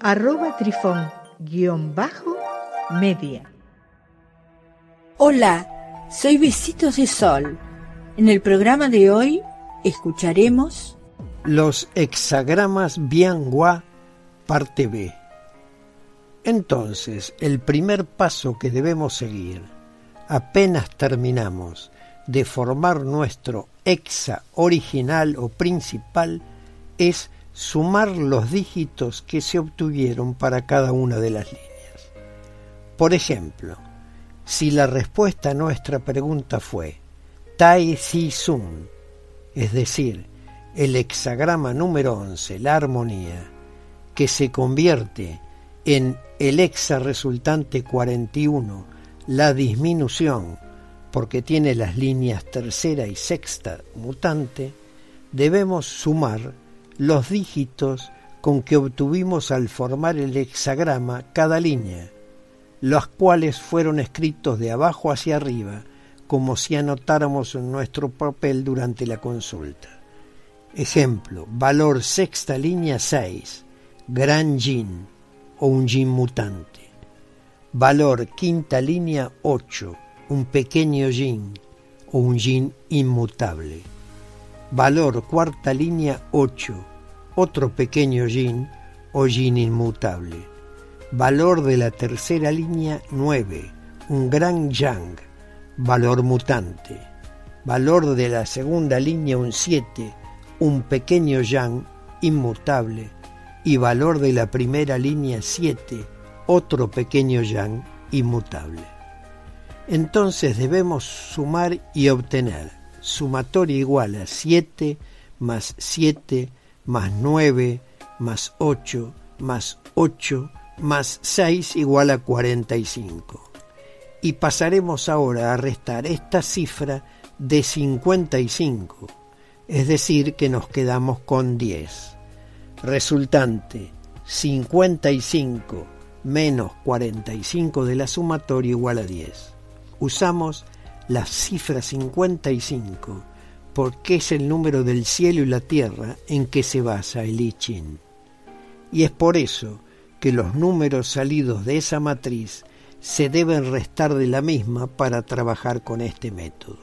[0.00, 3.42] arroba trifón-media.
[5.18, 7.58] Hola, soy Besitos de Sol.
[8.16, 9.42] En el programa de hoy
[9.84, 10.96] escucharemos
[11.44, 13.84] los hexagramas Bianghua,
[14.46, 15.14] parte B.
[16.44, 19.62] Entonces, el primer paso que debemos seguir,
[20.28, 21.90] apenas terminamos
[22.26, 26.42] de formar nuestro hexa original o principal,
[26.98, 32.12] es sumar los dígitos que se obtuvieron para cada una de las líneas.
[32.98, 33.78] Por ejemplo,
[34.44, 36.98] si la respuesta a nuestra pregunta fue
[37.56, 38.90] Tai Si Sun,
[39.54, 40.26] es decir,
[40.74, 43.50] el hexagrama número 11, la armonía,
[44.14, 45.40] que se convierte
[45.86, 48.84] en el hexa resultante 41,
[49.28, 50.58] la disminución,
[51.10, 54.74] porque tiene las líneas tercera y sexta mutante,
[55.32, 56.65] debemos sumar
[56.98, 62.10] los dígitos con que obtuvimos al formar el hexagrama cada línea,
[62.80, 65.82] los cuales fueron escritos de abajo hacia arriba,
[66.26, 69.88] como si anotáramos en nuestro papel durante la consulta.
[70.74, 73.64] Ejemplo, valor sexta línea 6,
[74.08, 75.06] gran yin
[75.58, 76.80] o un yin mutante.
[77.72, 79.96] Valor quinta línea 8,
[80.28, 81.52] un pequeño yin
[82.12, 83.95] o un yin inmutable
[84.76, 86.74] valor cuarta línea 8,
[87.36, 88.68] otro pequeño yin
[89.14, 90.36] o yin inmutable.
[91.12, 93.72] Valor de la tercera línea 9,
[94.10, 95.16] un gran yang,
[95.78, 97.00] valor mutante.
[97.64, 100.14] Valor de la segunda línea un 7,
[100.60, 101.86] un pequeño yang
[102.20, 103.08] inmutable.
[103.64, 106.04] Y valor de la primera línea 7,
[106.48, 108.84] otro pequeño yang inmutable.
[109.88, 112.75] Entonces debemos sumar y obtener
[113.06, 114.98] sumatoria igual a 7
[115.38, 116.50] más 7
[116.86, 117.80] más 9
[118.18, 123.52] más 8 más 8 más 6 igual a 45.
[124.22, 127.04] Y pasaremos ahora a restar esta cifra
[127.38, 129.06] de 55,
[129.68, 132.16] es decir, que nos quedamos con 10.
[132.82, 133.92] Resultante
[134.24, 135.86] 55
[136.24, 139.54] menos 45 de la sumatoria igual a 10.
[140.00, 140.64] Usamos
[141.08, 143.22] la cifra 55
[143.76, 147.52] porque es el número del cielo y la tierra en que se basa el I
[147.52, 147.98] Ching.
[148.90, 149.80] Y es por eso
[150.18, 152.64] que los números salidos de esa matriz
[153.00, 156.78] se deben restar de la misma para trabajar con este método.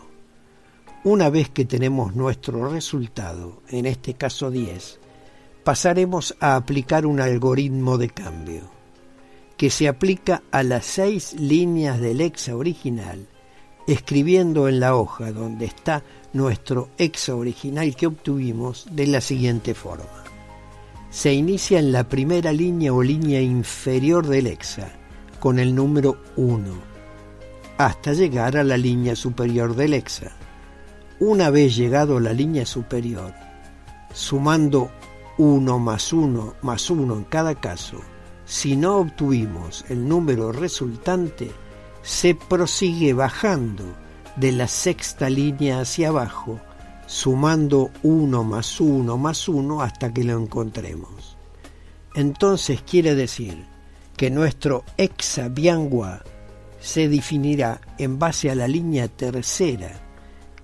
[1.03, 4.99] Una vez que tenemos nuestro resultado, en este caso 10,
[5.63, 8.61] pasaremos a aplicar un algoritmo de cambio,
[9.57, 13.27] que se aplica a las seis líneas del hexa original
[13.87, 20.23] escribiendo en la hoja donde está nuestro hexa original que obtuvimos de la siguiente forma.
[21.09, 24.91] Se inicia en la primera línea o línea inferior del hexa
[25.39, 26.93] con el número 1
[27.77, 30.31] hasta llegar a la línea superior del hexa.
[31.19, 33.33] Una vez llegado a la línea superior,
[34.13, 34.91] sumando
[35.37, 37.97] 1 más 1 más 1 en cada caso,
[38.45, 41.51] si no obtuvimos el número resultante,
[42.03, 43.85] se prosigue bajando
[44.35, 46.59] de la sexta línea hacia abajo,
[47.07, 51.37] sumando uno más uno más uno hasta que lo encontremos.
[52.15, 53.65] Entonces quiere decir
[54.17, 54.83] que nuestro
[55.51, 56.23] biangua
[56.79, 60.01] se definirá en base a la línea tercera,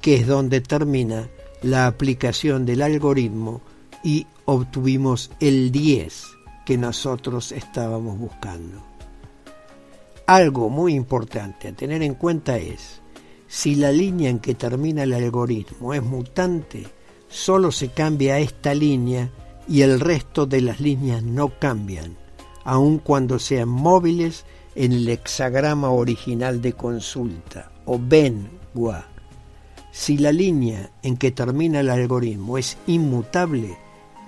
[0.01, 1.29] que es donde termina
[1.61, 3.61] la aplicación del algoritmo
[4.03, 6.23] y obtuvimos el 10
[6.65, 8.88] que nosotros estábamos buscando.
[10.29, 13.01] Algo muy importante a tener en cuenta es,
[13.47, 16.85] si la línea en que termina el algoritmo es mutante,
[17.27, 19.31] solo se cambia esta línea
[19.67, 22.15] y el resto de las líneas no cambian,
[22.63, 24.45] aun cuando sean móviles
[24.75, 29.07] en el hexagrama original de consulta o Ben-Gua.
[29.91, 33.79] Si la línea en que termina el algoritmo es inmutable,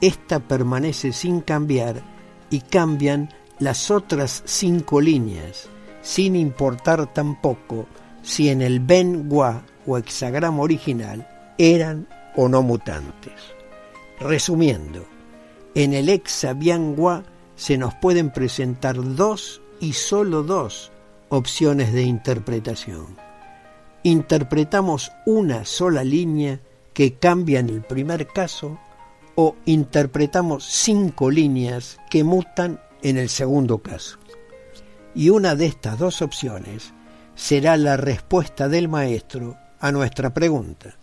[0.01, 2.01] esta permanece sin cambiar
[2.49, 5.69] y cambian las otras cinco líneas
[6.01, 7.87] sin importar tampoco
[8.21, 11.27] si en el Ben Gua o hexagrama original
[11.57, 13.33] eran o no mutantes.
[14.19, 15.05] Resumiendo,
[15.75, 17.23] en el hexa Gua
[17.55, 20.91] se nos pueden presentar dos y solo dos
[21.29, 23.17] opciones de interpretación.
[24.03, 26.59] Interpretamos una sola línea
[26.93, 28.79] que cambia en el primer caso
[29.35, 34.20] o interpretamos cinco líneas que mutan en el segundo caso.
[35.13, 36.93] Y una de estas dos opciones
[37.35, 40.95] será la respuesta del maestro a nuestra pregunta.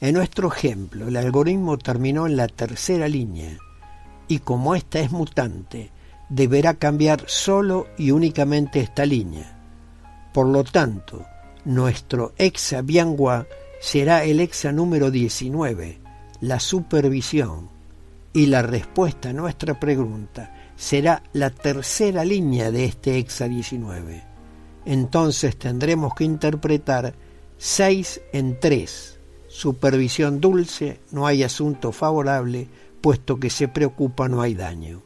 [0.00, 3.58] En nuestro ejemplo, el algoritmo terminó en la tercera línea
[4.28, 5.90] y como esta es mutante,
[6.28, 9.58] deberá cambiar solo y únicamente esta línea.
[10.32, 11.26] Por lo tanto,
[11.64, 13.46] nuestro exa Biangua
[13.80, 16.00] será el exa número 19,
[16.40, 17.68] la supervisión,
[18.32, 24.24] y la respuesta a nuestra pregunta será la tercera línea de este exa 19.
[24.84, 27.14] Entonces tendremos que interpretar
[27.56, 29.20] 6 en 3.
[29.46, 32.66] Supervisión dulce, no hay asunto favorable,
[33.00, 35.02] puesto que se preocupa no hay daño.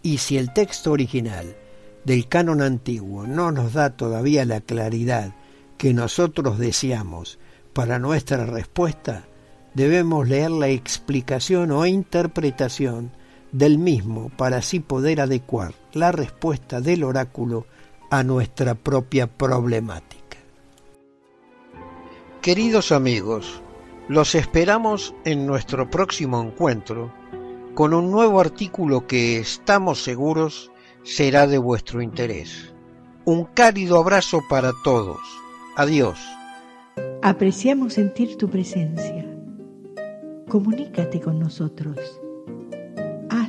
[0.00, 1.56] Y si el texto original
[2.04, 5.34] del canon antiguo no nos da todavía la claridad
[5.76, 7.40] que nosotros deseamos
[7.72, 9.24] para nuestra respuesta,
[9.74, 13.10] debemos leer la explicación o interpretación
[13.54, 17.66] del mismo para así poder adecuar la respuesta del oráculo
[18.10, 20.38] a nuestra propia problemática.
[22.42, 23.62] Queridos amigos,
[24.08, 27.12] los esperamos en nuestro próximo encuentro
[27.74, 30.72] con un nuevo artículo que estamos seguros
[31.04, 32.74] será de vuestro interés.
[33.24, 35.20] Un cálido abrazo para todos.
[35.76, 36.18] Adiós.
[37.22, 39.24] Apreciamos sentir tu presencia.
[40.48, 42.23] Comunícate con nosotros.